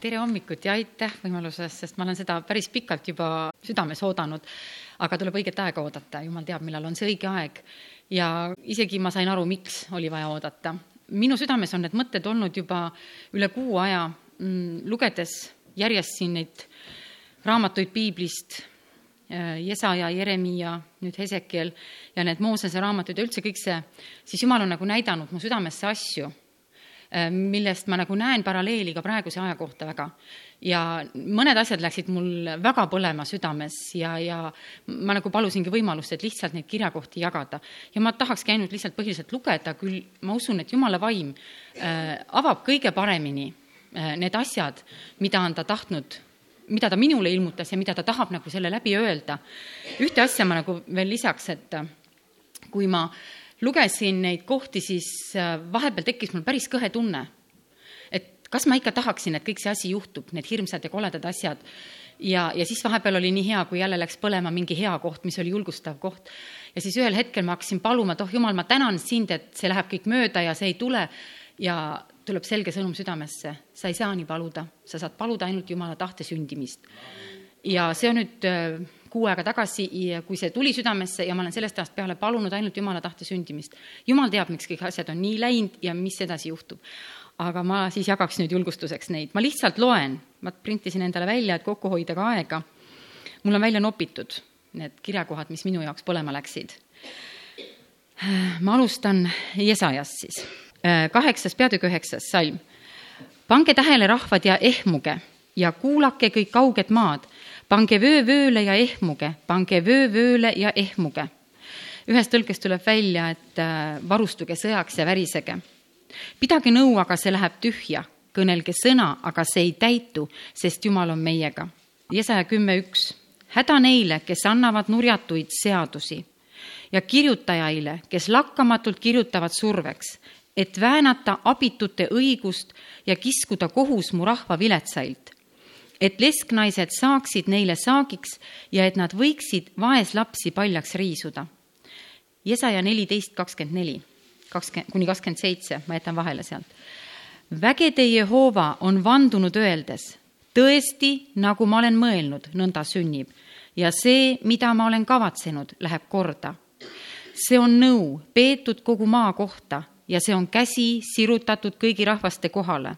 [0.00, 3.26] tere hommikut ja aitäh võimaluse eest, sest ma olen seda päris pikalt juba
[3.64, 4.46] südames oodanud.
[5.00, 7.60] aga tuleb õiget aega oodata, jumal teab, millal on see õige aeg.
[8.10, 10.74] ja isegi ma sain aru, miks oli vaja oodata.
[11.10, 12.90] minu südames on need mõtted olnud juba
[13.32, 16.66] üle kuu aja, mm, lugedes järjest siin neid
[17.44, 18.62] raamatuid piiblist,
[19.30, 21.70] Jesaja, Jeremiia, nüüd Hesekiel
[22.16, 23.76] ja need Moosese raamatud ja üldse kõik see,
[24.24, 26.39] siis Jumal on nagu näidanud mu südamesse asju Äh,
[27.10, 30.10] millest ma nagu näen paralleeli ka praeguse aja kohta väga.
[30.62, 34.52] ja mõned asjad läksid mul väga põlema südames ja, ja
[34.86, 37.60] ma nagu palusingi võimalust, et lihtsalt neid kirjakohti jagada.
[37.94, 42.62] ja ma tahakski ainult lihtsalt põhiliselt lugeda, küll ma usun, et jumala vaim äh, avab
[42.66, 44.84] kõige paremini äh, need asjad,
[45.18, 46.20] mida on ta tahtnud
[46.70, 49.38] mida ta minule ilmutas ja mida ta tahab nagu selle läbi öelda.
[49.98, 51.74] ühte asja ma nagu veel lisaks, et
[52.70, 55.06] kui ma äh, lugesin neid kohti, siis
[55.36, 57.24] äh, vahepeal tekkis mul päris kõhe tunne,
[58.12, 61.58] et kas ma ikka tahaksin, et kõik see asi juhtub, need hirmsad ja koledad asjad.
[62.18, 65.38] ja, ja siis vahepeal oli nii hea, kui jälle läks põlema mingi hea koht, mis
[65.38, 66.28] oli julgustav koht.
[66.74, 69.68] ja siis ühel hetkel ma hakkasin paluma, et oh jumal, ma tänan sind, et see
[69.68, 71.08] läheb kõik mööda ja see ei tule.
[71.60, 71.76] ja
[72.24, 76.24] tuleb selge sõnum südamesse, sa ei saa nii paluda, sa saad paluda ainult Jumala tahte
[76.24, 76.86] sündimist.
[77.64, 78.80] ja see on nüüd äh,
[79.10, 79.86] kuu aega tagasi,
[80.26, 83.74] kui see tuli südamesse ja ma olen sellest ajast peale palunud ainult Jumala tahte sündimist.
[84.06, 86.78] Jumal teab, miks kõik asjad on nii läinud ja mis edasi juhtub.
[87.40, 91.64] aga ma siis jagaks nüüd julgustuseks neid, ma lihtsalt loen, ma printisin endale välja, et
[91.64, 92.62] kokku hoida ka aega.
[93.42, 94.40] mul on välja nopitud
[94.72, 96.74] need kirjakohad, mis minu jaoks põlema läksid.
[98.60, 100.44] ma alustan Jesajast siis,
[101.12, 102.58] kaheksas, peatükk üheksas salm.
[103.48, 105.20] pange tähele, rahvad, ja ehmuge
[105.56, 107.26] ja kuulake kõik kauged maad
[107.70, 111.28] pange vöö vööle ja ehmuge, pange vöö vööle ja ehmuge.
[112.10, 115.58] ühest tõlkest tuleb välja, et äh, varustuge sõjaks ja värisege.
[116.40, 118.04] pidage nõu, aga see läheb tühja,
[118.34, 121.68] kõnelge sõna, aga see ei täitu, sest Jumal on meiega.
[122.10, 123.14] Jesaja kümme üks,
[123.54, 126.24] häda neile, kes annavad nurjatuid seadusi
[126.92, 130.18] ja kirjutajaile, kes lakkamatult kirjutavad surveks,
[130.56, 132.74] et väänata abitute õigust
[133.06, 135.39] ja kiskuda kohus mu rahva viletsailt
[136.00, 138.38] et lesknaised saaksid neile saagiks
[138.72, 141.46] ja et nad võiksid vaeslapsi paljaks riisuda.
[142.44, 143.98] Jesaja neliteist kakskümmend neli,
[144.50, 146.66] kakskümmend, kuni kakskümmend seitse, ma jätan vahele sealt.
[147.60, 150.16] vägede Jehova on vandunud öeldes,
[150.54, 153.28] tõesti, nagu ma olen mõelnud, nõnda sünnib
[153.76, 156.54] ja see, mida ma olen kavatsenud, läheb korda.
[157.34, 162.96] see on nõu peetud kogu maa kohta ja see on käsi sirutatud kõigi rahvaste kohale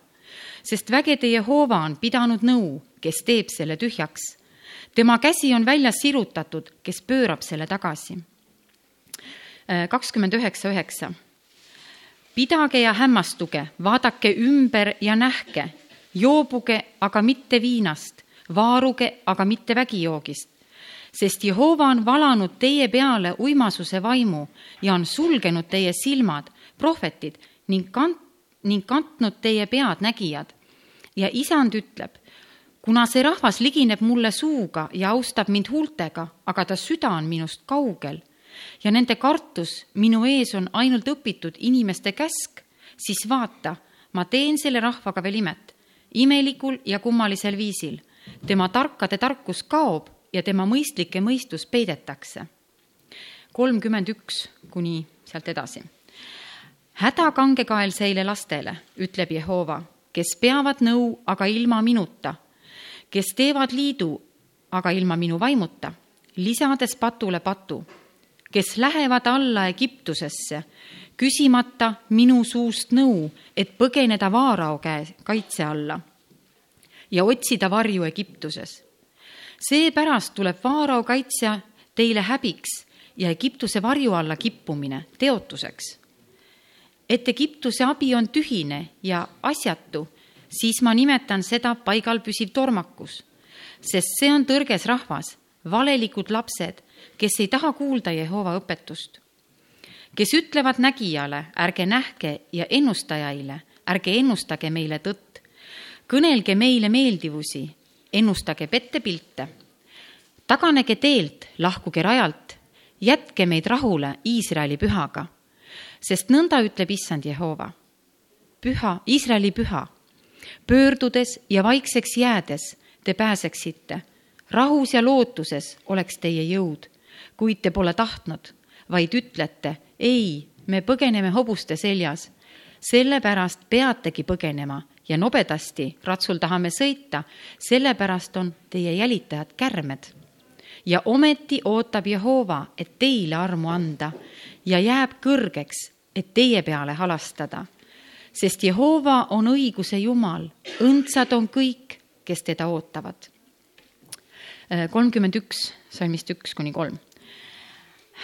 [0.62, 4.36] sest vägede Jehova on pidanud nõu, kes teeb selle tühjaks.
[4.94, 8.14] tema käsi on väljas sirutatud, kes pöörab selle tagasi.
[9.70, 11.12] Äh, kakskümmend üheksa, üheksa.
[12.34, 15.68] pidage ja hämmastuge, vaadake ümber ja nähke,
[16.14, 18.22] joobuge, aga mitte viinast,
[18.54, 20.52] vaaruge, aga mitte vägijoogist
[21.12, 24.46] sest Jehova on valanud teie peale uimasuse vaimu
[24.82, 26.48] ja on sulgenud teie silmad,
[26.78, 27.36] prohvetid
[27.68, 28.20] ning kant-,
[28.64, 30.46] ning kantnud teie pead nägijad.
[31.16, 32.10] ja isand ütleb,
[32.82, 37.62] kuna see rahvas ligineb mulle suuga ja austab mind huultega, aga ta süda on minust
[37.66, 38.20] kaugel
[38.84, 42.60] ja nende kartus minu ees on ainult õpitud inimeste käsk,
[42.96, 43.76] siis vaata,
[44.12, 45.74] ma teen selle rahvaga veel imet,
[46.14, 48.00] imelikul ja kummalisel viisil.
[48.46, 52.46] tema tarkade tarkus kaob ja tema mõistlikke mõistus peidetakse.
[53.52, 55.82] kolmkümmend üks kuni sealt edasi
[56.92, 59.80] häda kangekaelseile lastele, ütleb Jehova,
[60.12, 62.34] kes peavad nõu, aga ilma minuta,
[63.12, 64.10] kes teevad liidu,
[64.72, 65.92] aga ilma minu vaimuta,
[66.36, 67.82] lisades patule patu,
[68.52, 70.62] kes lähevad alla Egiptusesse,
[71.16, 76.00] küsimata minu suust nõu, et põgeneda Vaarao käe kaitse alla
[77.10, 78.82] ja otsida varju Egiptuses.
[79.68, 81.60] seepärast tuleb Vaarao kaitsja
[81.94, 82.86] teile häbiks
[83.16, 86.02] ja Egiptuse varju alla kippumine teotuseks
[87.12, 90.06] et Egiptuse abi on tühine ja asjatu,
[90.52, 93.22] siis ma nimetan seda paigal püsiv tormakus,
[93.80, 96.82] sest see on tõrges rahvas, valelikud lapsed,
[97.18, 99.20] kes ei taha kuulda Jehova õpetust,
[100.14, 105.42] kes ütlevad nägijale, ärge nähke ja ennustajaile, ärge ennustage meile tõtt,
[106.10, 107.64] kõnelge meile meeldivusi,
[108.12, 109.48] ennustage pettepilte,
[110.46, 112.58] taganege teelt, lahkuge rajalt,
[113.00, 115.26] jätke meid rahule Iisraeli pühaga.
[116.02, 117.70] Sest nõnda ütleb issand Jehova.
[118.60, 119.86] püha, Iisraeli püha,
[120.66, 124.02] pöördudes ja vaikseks jäädes te pääseksite,
[124.50, 126.86] rahus ja lootuses oleks teie jõud,
[127.36, 128.52] kuid te pole tahtnud,
[128.90, 132.30] vaid ütlete, ei, me põgeneme hobuste seljas.
[132.82, 137.22] sellepärast peategi põgenema ja nobedasti ratsul tahame sõita,
[137.58, 140.06] sellepärast on teie jälitajad kärmed.
[140.86, 144.12] ja ometi ootab Jehova, et teile armu anda
[144.66, 147.66] ja jääb kõrgeks, et teie peale halastada.
[148.32, 150.48] Sest Jehova on õiguse Jumal,
[150.80, 153.28] õndsad on kõik, kes teda ootavad.
[154.90, 156.98] kolmkümmend üks, salmist üks kuni kolm.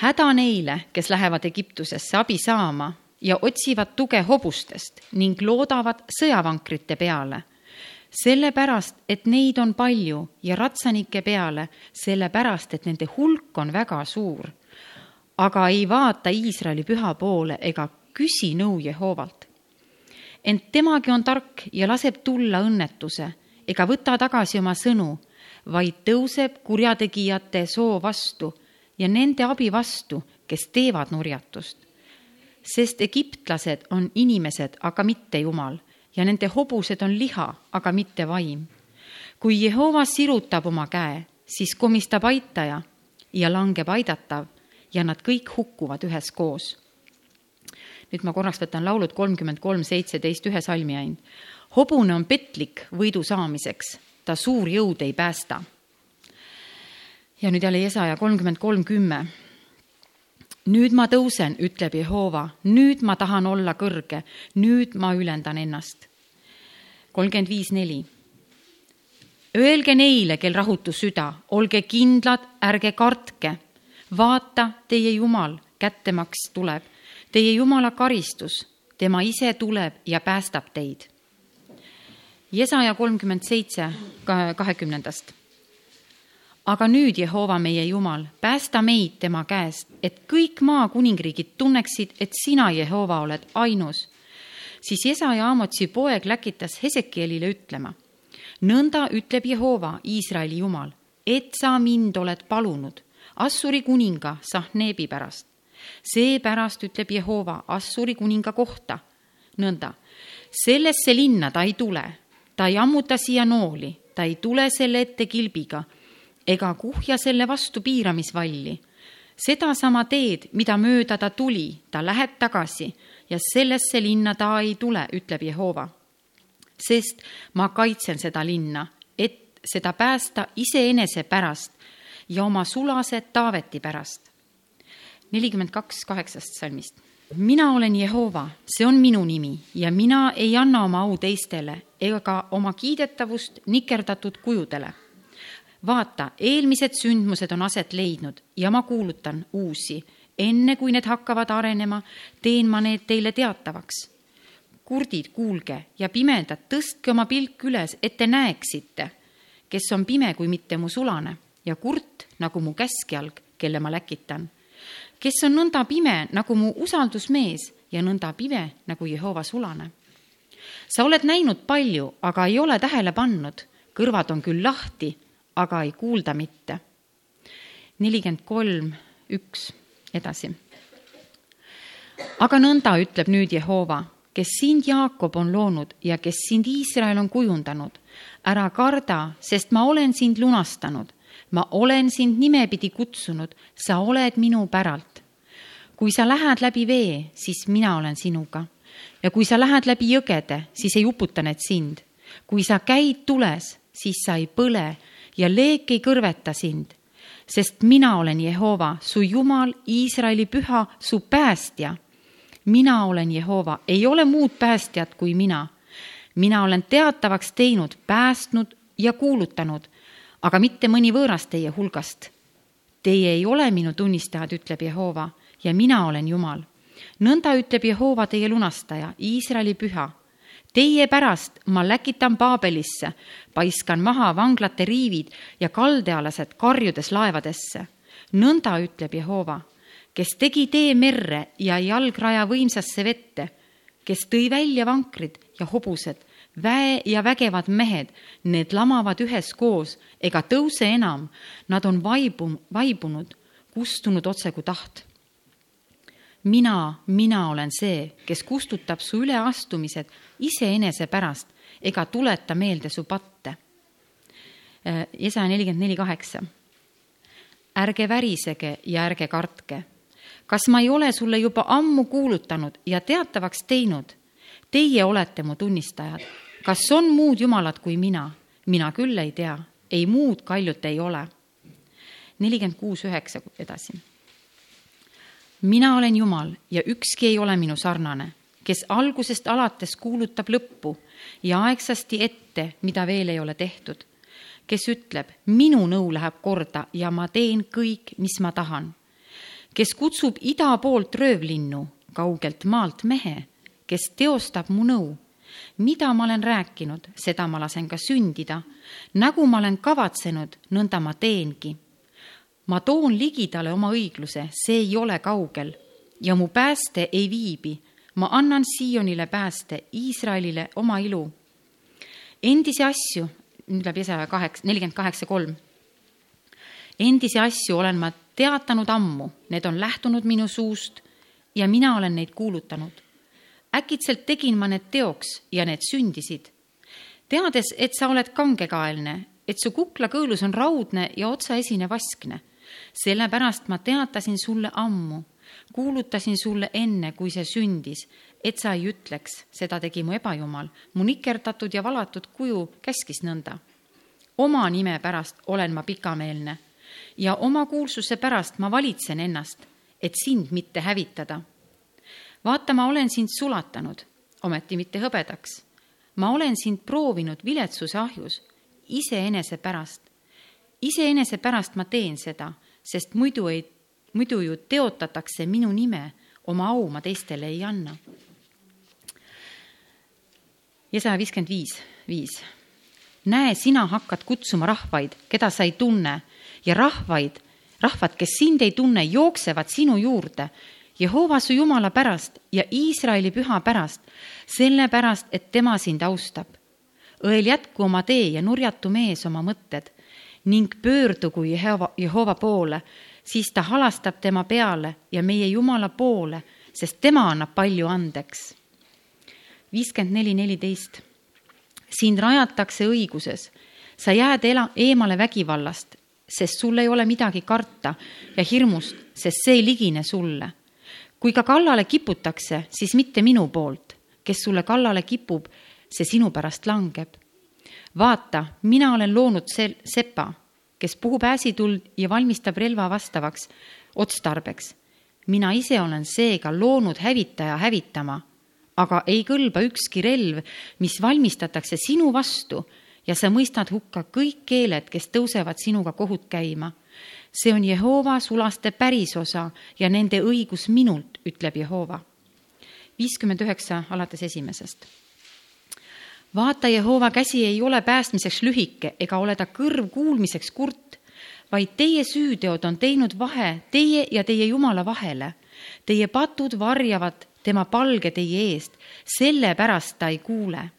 [0.01, 7.43] häda neile, kes lähevad Egiptusesse abi saama ja otsivad tuge hobustest ning loodavad sõjavankrite peale.
[8.11, 14.49] sellepärast, et neid on palju ja ratsanike peale, sellepärast, et nende hulk on väga suur.
[15.39, 19.38] aga ei vaata Iisraeli püha poole ega küsi nõu Jehovalt.
[20.45, 23.33] Ent temagi on tark ja laseb tulla õnnetuse
[23.69, 25.19] ega võta tagasi oma sõnu,
[25.67, 28.53] vaid tõuseb kurjategijate soo vastu
[28.99, 31.89] ja nende abi vastu, kes teevad nurjatust
[32.75, 35.79] sest egiptlased on inimesed, aga mitte Jumal
[36.17, 38.67] ja nende hobused on liha, aga mitte vaim.
[39.41, 42.83] kui Jehova sirutab oma käe, siis komistab aitaja
[43.33, 44.47] ja langeb aidatav
[44.95, 46.77] ja nad kõik hukkuvad üheskoos.
[48.13, 51.19] Nüüd ma korraks võtan laulud kolmkümmend kolm, seitseteist ühe salmi ainult.
[51.77, 55.63] hobune on petlik võidu saamiseks, ta suur jõud ei päästa.
[57.43, 59.27] ja nüüd jälle Jesaja kolmkümmend kolm, kümme
[60.69, 64.23] nüüd ma tõusen, ütleb Jehova, nüüd ma tahan olla kõrge,
[64.61, 66.09] nüüd ma ülendan ennast.
[67.13, 68.05] kolmkümmend viis neli.
[69.57, 73.59] Öelge neile, kel rahutus süda, olge kindlad, ärge kartke.
[74.17, 76.83] vaata, teie Jumal kättemaks tuleb,
[77.33, 78.67] teie Jumala karistus,
[78.99, 81.09] tema ise tuleb ja päästab teid.
[82.53, 83.91] Jesaja kolmkümmend seitse
[84.57, 85.39] kahekümnendast
[86.69, 92.37] aga nüüd, Jehova meie Jumal, päästa meid tema käest, et kõik maa kuningriigid tunneksid, et
[92.37, 94.09] sina, Jehova, oled ainus.
[94.81, 97.93] siis Esa ja Amotsi poeg läkitas Hesekielile ütlema.
[98.61, 100.91] nõnda ütleb Jehova, Iisraeli Jumal,
[101.27, 103.01] et sa mind oled palunud
[103.37, 105.47] Assuri kuninga Sahneebi pärast.
[106.03, 108.99] Seepärast ütleb Jehova Assuri kuninga kohta
[109.59, 109.93] nõnda,
[110.51, 112.05] sellesse linna ta ei tule,
[112.57, 115.85] ta ei ammuta siia nooli, ta ei tule selle ette kilbiga
[116.49, 118.81] ega kuhja selle vastu piiramisvalli.
[119.39, 122.95] sedasama teed, mida mööda ta tuli, ta läheb tagasi
[123.31, 125.89] ja sellesse linna ta ei tule, ütleb Jehova.
[126.89, 127.23] sest
[127.55, 128.87] ma kaitsen seda linna,
[129.19, 131.73] et seda päästa iseenese pärast
[132.29, 134.28] ja oma sulase Taaveti pärast.
[135.31, 137.01] Nelikümmend kaks kaheksast salmist
[137.37, 142.49] mina olen Jehova, see on minu nimi ja mina ei anna oma au teistele ega
[142.51, 144.93] oma kiidetavust nikerdatud kujudele
[145.87, 150.05] vaata, eelmised sündmused on aset leidnud ja ma kuulutan uusi.
[150.39, 152.03] enne kui need hakkavad arenema,
[152.43, 154.11] teen ma need teile teatavaks.
[154.85, 159.11] kurdid, kuulge ja pimedad, tõstke oma pilk üles, et te näeksite,
[159.69, 161.37] kes on pime kui mitte mu sulane
[161.67, 164.49] ja kurt nagu mu käskjalg, kelle ma läkitan.
[165.21, 169.91] Kes on nõnda pime nagu mu usaldusmees ja nõnda pime nagu Jehova sulane.
[170.89, 175.17] sa oled näinud palju, aga ei ole tähele pannud, kõrvad on küll lahti
[175.59, 176.81] aga ei kuulda mitte.
[177.99, 178.93] nelikümmend kolm,
[179.35, 179.73] üks,
[180.15, 180.53] edasi.
[182.39, 184.05] aga nõnda ütleb nüüd Jehova,
[184.35, 187.99] kes sind, Jaakob, on loonud ja kes sind, Iisrael, on kujundanud.
[188.45, 191.11] ära karda, sest ma olen sind lunastanud.
[191.51, 195.23] Ma olen sind nimepidi kutsunud, sa oled minu päralt.
[195.97, 198.65] kui sa lähed läbi vee, siis mina olen sinuga.
[199.23, 201.99] ja kui sa lähed läbi jõgede, siis ei uputa need sind.
[202.47, 204.97] kui sa käid tules, siis sa ei põle
[205.37, 206.95] ja leek ei kõrveta sind,
[207.47, 211.97] sest mina olen Jehova, su Jumal, Iisraeli püha, su päästja.
[212.65, 215.67] mina olen Jehova, ei ole muud päästjat kui mina.
[216.35, 219.83] mina olen teatavaks teinud, päästnud ja kuulutanud,
[220.43, 222.31] aga mitte mõni võõras teie hulgast.
[223.03, 225.29] Teie ei ole minu tunnistajad, ütleb Jehova,
[225.65, 226.63] ja mina olen Jumal.
[227.21, 230.11] nõnda ütleb Jehova, teie lunastaja, Iisraeli püha
[230.73, 233.13] Teie pärast ma läkitan Paabelisse,
[233.55, 237.87] paiskan maha vanglate riivid ja kaldealased karjudes laevadesse.
[238.33, 239.61] nõnda ütleb Jehova,
[240.15, 243.49] kes tegi tee merre ja jalgraja võimsasse vette,
[244.05, 246.17] kes tõi välja vankrid ja hobused,
[246.63, 248.13] väe ja vägevad mehed,
[248.45, 251.29] need lamavad üheskoos ega tõuse enam,
[251.69, 253.35] nad on vaibum-, vaibunud,
[253.75, 255.09] kustunud otse kui taht
[256.49, 261.51] mina, mina olen see, kes kustutab su üleastumised iseenese pärast
[261.83, 263.57] ega tuleta meelde su patte.
[265.19, 266.43] Jesaja äh, nelikümmend neli kaheksa.
[267.79, 269.85] ärge värisege ja ärge kartke.
[270.47, 274.13] kas ma ei ole sulle juba ammu kuulutanud ja teatavaks teinud?
[274.71, 276.21] Teie olete mu tunnistajad.
[276.69, 278.31] Kas on muud jumalad kui mina?
[278.67, 279.55] mina küll ei tea,
[279.91, 281.23] ei muud kaljut ei ole.
[282.39, 283.93] nelikümmend kuus üheksa edasi.
[285.63, 288.33] mina olen Jumal ja ükski ei ole minu sarnane,
[288.65, 290.97] kes algusest alates kuulutab lõppu
[291.43, 294.05] ja aegsasti ette, mida veel ei ole tehtud.
[294.67, 298.95] kes ütleb, minu nõu läheb korda ja ma teen kõik, mis ma tahan.
[299.75, 303.47] kes kutsub ida poolt röövlinnu, kaugelt maalt mehe,
[303.87, 305.17] kes teostab mu nõu
[305.79, 308.63] mida ma olen rääkinud, seda ma lasen ka sündida.
[309.15, 311.77] nagu ma olen kavatsenud, nõnda ma teengi.
[312.67, 315.75] ma toon ligidale oma õigluse, see ei ole kaugel
[316.21, 317.79] ja mu pääste ei viibi.
[318.15, 321.33] ma annan Siionile pääste, Iisraelile oma ilu.
[322.43, 323.29] endisi asju,
[323.69, 325.57] nüüd läheb Jesaja kaheksa, nelikümmend kaheksa kolm.
[326.99, 331.01] endisi asju olen ma teatanud ammu, need on lähtunud minu suust
[331.55, 333.08] ja mina olen neid kuulutanud
[333.79, 336.51] äkitselt tegin ma need teoks ja need sündisid.
[337.29, 339.15] teades, et sa oled kangekaelne,
[339.49, 342.41] et su kuklakõõlus on raudne ja otsaesine vaskne.
[342.93, 345.23] sellepärast ma teatasin sulle ammu,
[345.73, 348.09] kuulutasin sulle enne, kui see sündis,
[348.45, 353.59] et sa ei ütleks, seda tegi mu ebajumal, mu nikerdatud ja valatud kuju käskis nõnda.
[354.39, 356.59] oma nime pärast olen ma pikameelne
[357.17, 359.59] ja oma kuulsuse pärast ma valitsen ennast,
[360.03, 361.41] et sind mitte hävitada
[362.49, 364.05] vaata, ma olen sind sulatanud,
[364.43, 365.63] ometi mitte hõbedaks.
[366.19, 368.41] ma olen sind proovinud viletsuse ahjus,
[368.89, 370.03] iseenese pärast.
[370.83, 372.53] iseenese pärast ma teen seda,
[372.83, 373.65] sest muidu ei,
[374.13, 376.13] muidu ju teotatakse minu nime,
[376.47, 377.97] oma au ma teistele ei anna.
[380.93, 382.43] ja saja viiskümmend viis, viis.
[383.25, 386.23] näe, sina hakkad kutsuma rahvaid, keda sa ei tunne
[386.65, 387.41] ja rahvaid,
[387.81, 390.49] rahvad, kes sind ei tunne, jooksevad sinu juurde
[390.99, 394.01] Jehova su Jumala pärast ja Iisraeli püha pärast,
[394.47, 396.47] sellepärast, et tema sind austab.
[397.25, 399.91] õel jätku oma tee ja nurjatu mees oma mõtted
[400.45, 402.83] ning pöördugu Jehova, Jehova poole,
[403.25, 408.55] siis ta halastab tema peale ja meie Jumala poole, sest tema annab palju andeks.
[409.73, 411.01] viiskümmend neli, neliteist.
[412.01, 413.51] sind rajatakse õiguses,
[413.97, 415.97] sa jääd ela, eemale vägivallast,
[416.29, 417.95] sest sul ei ole midagi karta
[418.37, 420.58] ja hirmust, sest see ei ligine sulle
[421.21, 425.49] kui ka kallale kiputakse, siis mitte minu poolt, kes sulle kallale kipub,
[425.91, 427.17] see sinu pärast langeb.
[427.99, 430.33] vaata, mina olen loonud sel-, sepa,
[430.79, 433.49] kes puhub äsituld ja valmistab relva vastavaks
[433.97, 434.75] otstarbeks.
[435.27, 438.21] mina ise olen seega loonud hävitaja hävitama,
[438.77, 440.39] aga ei kõlba ükski relv,
[440.79, 442.67] mis valmistatakse sinu vastu
[443.07, 446.73] ja sa mõistad hukka kõik keeled, kes tõusevad sinuga kohut käima
[447.43, 452.01] see on Jehova sulaste pärisosa ja nende õigus minult, ütleb Jehova.
[452.99, 454.87] viiskümmend üheksa alates esimesest.
[456.35, 460.99] vaata, Jehova käsi ei ole päästmiseks lühike ega ole ta kõrv kuulmiseks kurt,
[461.53, 465.35] vaid teie süüteod on teinud vahe teie ja teie Jumala vahele.
[465.87, 468.73] Teie patud varjavad tema palge teie eest,
[469.19, 470.71] sellepärast ta ei kuule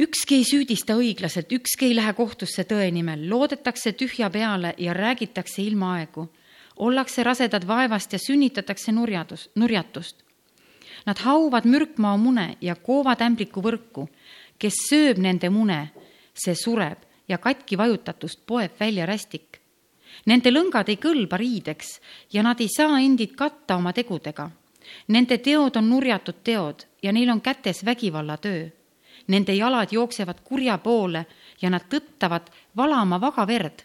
[0.00, 5.62] ükski ei süüdista õiglaselt, ükski ei lähe kohtusse tõe nimel, loodetakse tühja peale ja räägitakse
[5.62, 6.28] ilmaaegu.
[6.76, 10.24] ollakse rasedad vaevast ja sünnitatakse nurjadus, nurjatust.
[11.06, 14.08] Nad hauvad mürkmaa mune ja koovad ämbliku võrku.
[14.58, 15.90] kes sööb nende mune,
[16.34, 19.60] see sureb ja katki vajutatust poeb välja rästik.
[20.26, 22.00] Nende lõngad ei kõlba riideks
[22.32, 24.50] ja nad ei saa endid katta oma tegudega.
[25.08, 28.79] Nende teod on nurjatud teod ja neil on kätes vägivallatöö
[29.30, 31.26] Nende jalad jooksevad kurja poole
[31.62, 33.84] ja nad tõttavad valama vaga verd.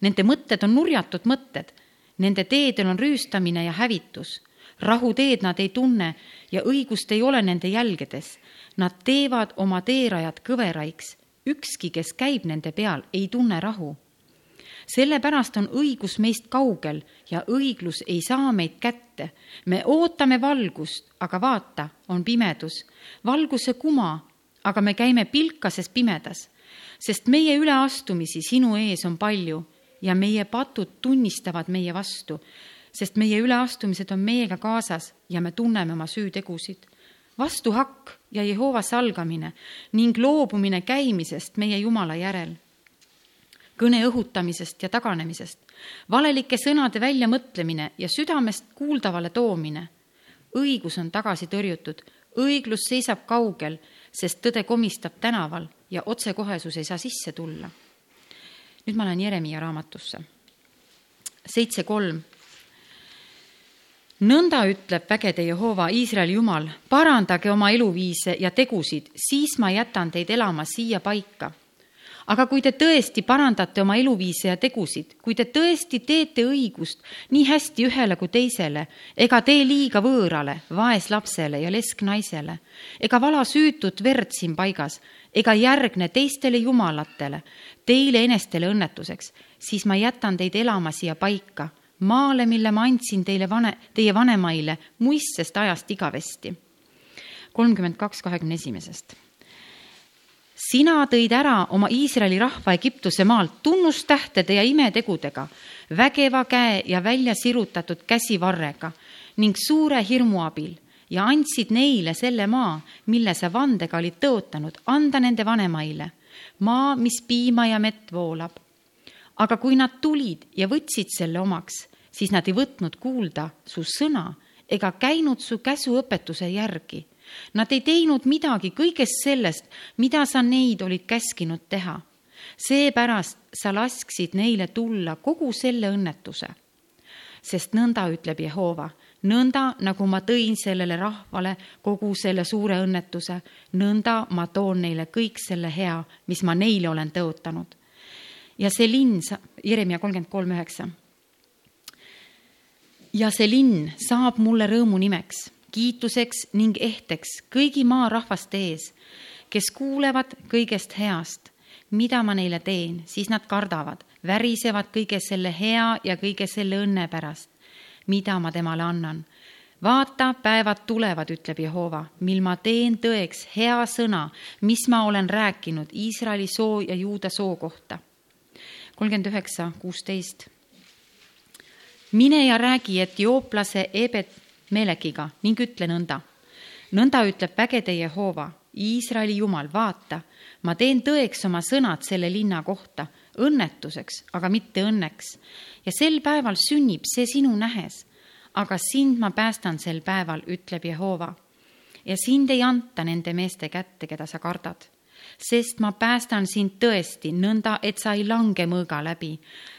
[0.00, 1.72] Nende mõtted on nurjatud mõtted.
[2.18, 4.40] Nende teedel on rüüstamine ja hävitus.
[4.80, 6.14] rahuteed nad ei tunne
[6.52, 8.38] ja õigust ei ole nende jälgedes.
[8.76, 11.16] Nad teevad oma teerajad kõveraiks.
[11.46, 13.96] ükski, kes käib nende peal, ei tunne rahu
[14.86, 19.30] sellepärast on õigus meist kaugel ja õiglus ei saa meid kätte.
[19.66, 22.86] me ootame valgust, aga vaata, on pimedus.
[23.24, 24.26] valguse kuma
[24.66, 26.48] aga me käime pilkases pimedas,
[26.98, 29.62] sest meie üleastumisi sinu ees on palju
[30.02, 32.40] ja meie patud tunnistavad meie vastu,
[32.92, 36.86] sest meie üleastumised on meiega kaasas ja me tunneme oma süütegusid.
[37.38, 39.52] vastuhakk ja Jehova salgamine
[39.92, 42.56] ning loobumine käimisest meie Jumala järel
[43.76, 45.58] kõne õhutamisest ja taganemisest,
[46.10, 49.88] valelike sõnade väljamõtlemine ja südamest kuuldavale toomine.
[50.56, 52.00] õigus on tagasi tõrjutud,
[52.40, 53.78] õiglus seisab kaugel
[54.20, 57.70] sest tõde komistab tänaval ja otsekohesus ei saa sisse tulla.
[58.86, 60.18] nüüd ma lähen Jeremiah raamatusse.
[61.46, 62.22] seitse kolm.
[64.20, 70.30] nõnda ütleb vägede Jehova, Iisraeli jumal, parandage oma eluviise ja tegusid, siis ma jätan teid
[70.30, 71.52] elama siia paika
[72.26, 77.04] aga kui te tõesti parandate oma eluviise ja tegusid, kui te tõesti teete õigust
[77.34, 82.58] nii hästi ühele kui teisele, ega tee liiga võõrale, vaeslapsele ja lesknaisele,
[83.00, 85.00] ega vala süütut verd siin paigas,
[85.34, 87.42] ega järgne teistele jumalatele,
[87.86, 91.68] teile enestele õnnetuseks, siis ma jätan teid elama siia paika,
[92.00, 96.54] maale, mille ma andsin teile vane, teie vanemaile muistsest ajast igavesti.
[97.56, 99.16] kolmkümmend kaks kahekümne esimesest
[100.56, 105.46] sina tõid ära oma Iisraeli rahva Egiptuse maalt tunnustähtede ja imetegudega,
[105.96, 108.92] vägeva käe ja välja sirutatud käsivarrega
[109.36, 110.72] ning suure hirmu abil
[111.10, 116.10] ja andsid neile selle maa, mille sa vandega olid tõotanud, anda nende vanemaile,
[116.58, 118.56] maa, mis piima ja mett voolab.
[119.36, 124.32] aga kui nad tulid ja võtsid selle omaks, siis nad ei võtnud kuulda su sõna
[124.68, 127.04] ega käinud su käsuõpetuse järgi
[127.54, 129.64] Nad ei teinud midagi kõigest sellest,
[129.96, 132.00] mida sa neid olid käskinud teha.
[132.56, 136.46] seepärast sa lasksid neile tulla kogu selle õnnetuse.
[137.42, 138.90] sest nõnda ütleb Jehova,
[139.22, 143.40] nõnda nagu ma tõin sellele rahvale kogu selle suure õnnetuse,
[143.72, 147.66] nõnda ma toon neile kõik selle hea, mis ma neile olen tõotanud.
[148.58, 149.20] ja see linn,
[149.64, 150.88] Jeremia kolmkümmend kolm üheksa.
[153.12, 158.88] ja see linn saab mulle rõõmu nimeks kiituseks ning ehteks kõigi maarahvaste ees,
[159.52, 161.50] kes kuulevad kõigest heast,
[161.90, 167.06] mida ma neile teen, siis nad kardavad, värisevad kõige selle hea ja kõige selle õnne
[167.12, 167.50] pärast,
[168.06, 169.24] mida ma temale annan.
[169.82, 174.30] vaata, päevad tulevad, ütleb Jehova, mil ma teen tõeks hea sõna,
[174.62, 177.98] mis ma olen rääkinud Iisraeli soo ja Juuda soo kohta.
[178.96, 180.48] kolmkümmend üheksa, kuusteist
[182.12, 186.20] mine ja räägi etiooplase Ebet Melekiga ning ütle nõnda.
[186.92, 190.20] nõnda ütleb vägede Jehova, Iisraeli Jumal, vaata,
[190.62, 193.06] ma teen tõeks oma sõnad selle linna kohta,
[193.38, 195.38] õnnetuseks, aga mitte õnneks.
[195.86, 198.04] ja sel päeval sünnib see sinu nähes.
[198.54, 201.34] aga sind ma päästan sel päeval, ütleb Jehova.
[202.04, 204.84] ja sind ei anta nende meeste kätte, keda sa kardad.
[205.38, 209.38] sest ma päästan sind tõesti nõnda, et sa ei lange mõõga läbi,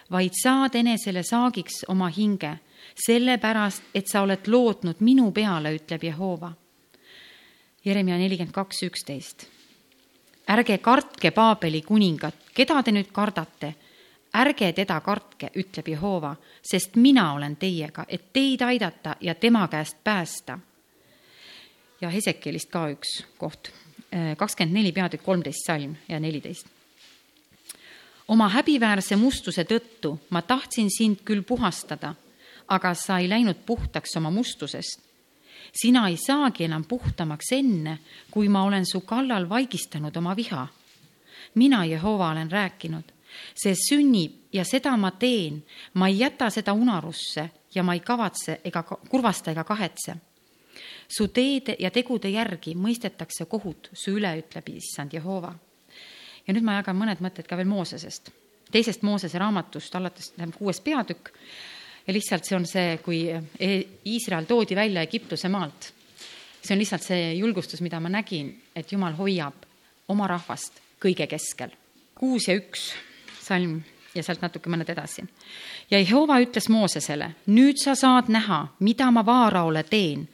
[0.09, 2.59] vaid saad enesele saagiks oma hinge
[3.05, 6.51] sellepärast, et sa oled lootnud minu peale, ütleb Jehova.
[7.85, 9.47] Jeremia nelikümmend kaks, üksteist.
[10.47, 13.75] ärge kartke Paabeli kuningat, keda te nüüd kardate?
[14.33, 19.97] ärge teda kartke, ütleb Jehova, sest mina olen teiega, et teid aidata ja tema käest
[20.03, 20.59] päästa.
[22.01, 23.71] ja Hesekielist ka üks koht,
[24.37, 26.67] kakskümmend neli peatükk, kolmteist salm ja neliteist
[28.27, 32.13] oma häbiväärse mustuse tõttu ma tahtsin sind küll puhastada
[32.67, 35.01] aga sa ei läinud puhtaks oma mustusest.
[35.73, 37.99] sina ei saagi enam puhtamaks enne,
[38.31, 40.67] kui ma olen su kallal vaigistanud oma viha.
[41.55, 43.11] mina, Jehova, olen rääkinud,
[43.55, 48.61] see sünnib ja seda ma teen, ma ei jäta seda unarusse ja ma ei kavatse
[48.63, 50.17] ega kurvasta ega kahetse
[51.07, 55.53] su teede ja tegude järgi mõistetakse kohut su üle, ütleb issand Jehova.
[56.47, 58.31] ja nüüd ma jagan mõned mõtted ka veel Moosesest,
[58.71, 61.31] teisest Moosese raamatust, alates tähendab kuues peatükk
[62.07, 65.93] ja lihtsalt see on see, kui e-, Iisrael toodi välja Egiptuse maalt.
[66.61, 69.65] see on lihtsalt see julgustus, mida ma nägin, et Jumal hoiab
[70.07, 71.69] oma rahvast kõige keskel.
[72.15, 72.93] kuus ja üks
[73.41, 73.81] salm
[74.15, 75.25] ja sealt natuke mõned edasi.
[75.91, 80.27] ja Jehova ütles Moosesele, nüüd sa saad näha, mida ma Vaaraole teen,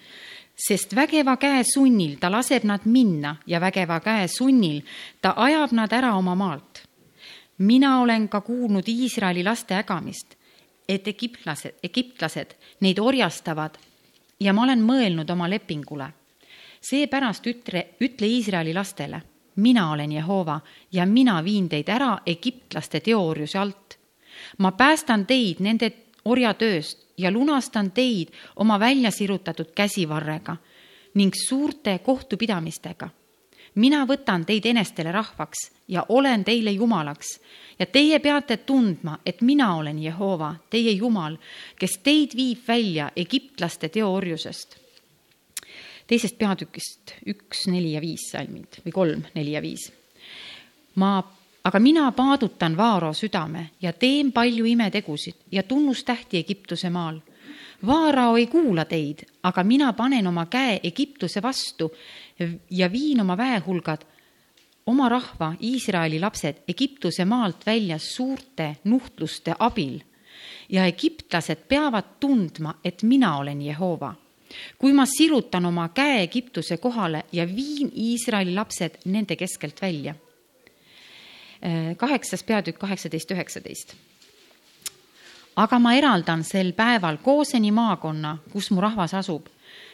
[0.55, 4.83] sest vägeva käe sunnil ta laseb nad minna ja vägeva käe sunnil
[5.21, 6.83] ta ajab nad ära oma maalt.
[7.57, 10.38] mina olen ka kuulnud Iisraeli laste ägamist
[10.87, 13.77] et egiptlased, egiptlased neid orjastavad
[14.39, 16.07] ja ma olen mõelnud oma lepingule.
[16.81, 19.21] seepärast ütle, ütle Iisraeli lastele,
[19.55, 20.59] mina olen Jehova
[20.91, 23.97] ja mina viin teid ära egiptlaste teooriuse alt.
[24.57, 25.91] ma päästan teid nende
[26.25, 30.57] orjatööst ja lunastan teid oma välja sirutatud käsivarrega
[31.13, 33.09] ning suurte kohtupidamistega
[33.75, 37.39] mina võtan teid enestele rahvaks ja olen teile jumalaks
[37.79, 41.38] ja teie peate tundma, et mina olen Jehova, teie Jumal,
[41.79, 44.77] kes teid viib välja egiptlaste teoorjusest.
[46.07, 49.91] teisest peatükist üks, neli ja viis salmid või kolm, neli ja viis.
[50.95, 51.23] ma,
[51.63, 57.21] aga mina paadutan Vaaro südame ja teen palju imetegusid ja tunnustähti Egiptuse maal
[57.88, 61.89] Vaarao ei kuula teid, aga mina panen oma käe Egiptuse vastu
[62.69, 64.01] ja viin oma väehulgad,
[64.85, 69.99] oma rahva, Iisraeli lapsed Egiptuse maalt välja suurte nuhtluste abil.
[70.69, 74.15] ja egiptlased peavad tundma, et mina olen Jehova.
[74.77, 80.15] kui ma sirutan oma käe Egiptuse kohale ja viin Iisraeli lapsed nende keskelt välja.
[81.97, 83.95] kaheksas peatükk, kaheksateist, üheksateist
[85.55, 89.47] aga ma eraldan sel päeval Kooseni maakonna, kus mu rahvas asub,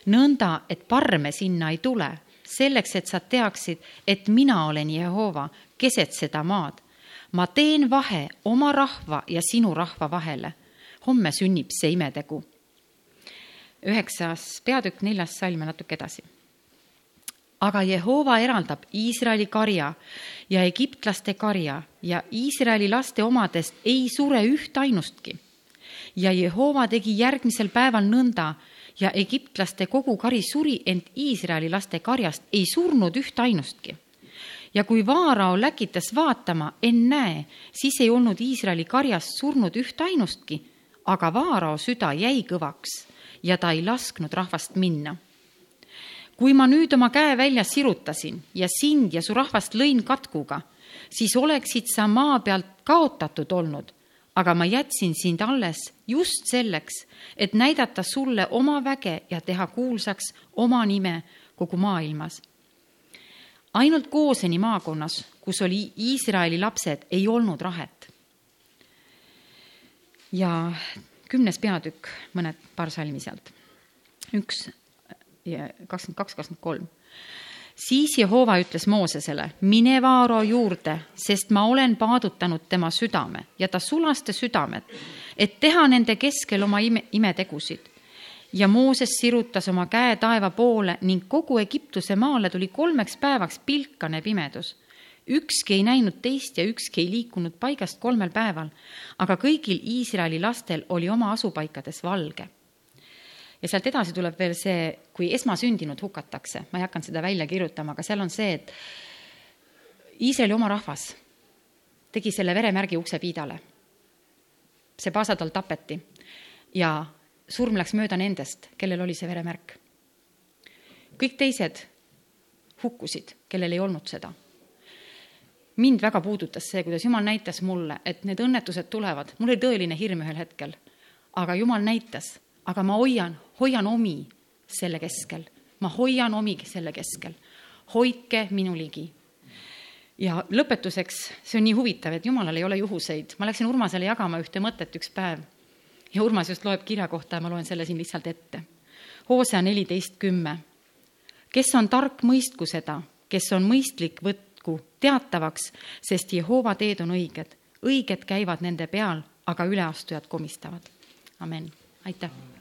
[0.08, 2.10] nõnda, et parme sinna ei tule,
[2.58, 6.82] selleks, et sa teaksid, et mina olen Jehova keset seda maad.
[7.32, 10.54] ma teen vahe oma rahva ja sinu rahva vahele.
[11.08, 12.44] homme sünnib see imetegu.
[13.86, 16.24] üheksas peatükk, neljas salm ja natuke edasi
[17.60, 19.94] aga Jehova eraldab Iisraeli karja
[20.50, 25.36] ja egiptlaste karja ja Iisraeli laste omadest ei sure ühtainustki
[26.16, 28.54] ja Jehova tegi järgmisel päeval nõnda
[29.00, 33.96] ja egiptlaste kogu kari suri, ent Iisraeli laste karjast ei surnud ühtainustki.
[34.74, 40.62] ja kui Vaarao läkitas vaatama, ennäe, siis ei olnud Iisraeli karjast surnud ühtainustki,
[41.06, 43.08] aga Vaarao süda jäi kõvaks
[43.44, 45.16] ja ta ei lasknud rahvast minna
[46.40, 50.62] kui ma nüüd oma käe välja sirutasin ja sind ja su rahvast lõin katkuga,
[51.12, 53.92] siis oleksid sa maa pealt kaotatud olnud
[54.40, 57.04] aga ma jätsin sind alles just selleks,
[57.38, 61.24] et näidata sulle oma väge ja teha kuulsaks oma nime
[61.56, 62.42] kogu maailmas.
[63.74, 68.14] ainult Kooseni maakonnas, kus oli Iisraeli lapsed, ei olnud rahet.
[70.32, 70.72] ja
[71.30, 73.54] kümnes peatükk, mõned paar salmi sealt.
[74.34, 74.70] üks,
[75.88, 76.88] kakskümmend kaks, kakskümmend kolm
[77.88, 83.80] siis Jehova ütles Moosesele, mine Vaaro juurde, sest ma olen paadutanud tema südame ja ta
[83.80, 84.84] sulaste südamed,
[85.38, 87.80] et teha nende keskel oma ime, imetegusid.
[88.54, 94.22] ja Mooses sirutas oma käe taeva poole ning kogu Egiptuse maale tuli kolmeks päevaks pilkane
[94.22, 94.76] pimedus.
[95.28, 98.70] ükski ei näinud teist ja ükski ei liikunud paigast kolmel päeval,
[99.20, 102.50] aga kõigil Iisraeli lastel oli oma asupaikades valge
[103.62, 107.96] ja sealt edasi tuleb veel see, kui esmasündinud hukatakse, ma ei hakanud seda välja kirjutama,
[107.96, 108.74] aga seal on see, et
[110.20, 111.14] Iisraeli oma rahvas
[112.12, 113.60] tegi selle veremärgi uksepiidale.
[115.00, 115.96] see paasatal tapeti
[116.76, 117.06] ja
[117.48, 119.78] surm läks mööda nendest, kellel oli see veremärk.
[121.20, 121.86] kõik teised
[122.84, 124.34] hukkusid, kellel ei olnud seda.
[125.76, 129.96] mind väga puudutas see, kuidas Jumal näitas mulle, et need õnnetused tulevad, mul oli tõeline
[129.96, 130.76] hirm ühel hetkel,
[131.36, 132.40] aga Jumal näitas
[132.70, 134.18] aga ma hoian, hoian omi
[134.70, 135.46] selle keskel,
[135.82, 137.34] ma hoian omi selle keskel.
[137.94, 139.10] hoidke minu ligi.
[140.18, 144.40] ja lõpetuseks, see on nii huvitav, et jumalal ei ole juhuseid, ma läksin Urmasele jagama
[144.40, 145.40] ühte mõtet üks päev
[146.14, 148.64] ja Urmas just loeb kirja kohta ja ma loen selle siin lihtsalt ette.
[149.30, 150.58] Hoosea neliteist kümme.
[151.54, 157.58] kes on tark, mõistku seda, kes on mõistlik, võtku teatavaks, sest Jehova teed on õiged,
[157.86, 160.90] õiged käivad nende peal, aga üleastujad komistavad.
[161.40, 161.72] amen,
[162.06, 162.59] aitäh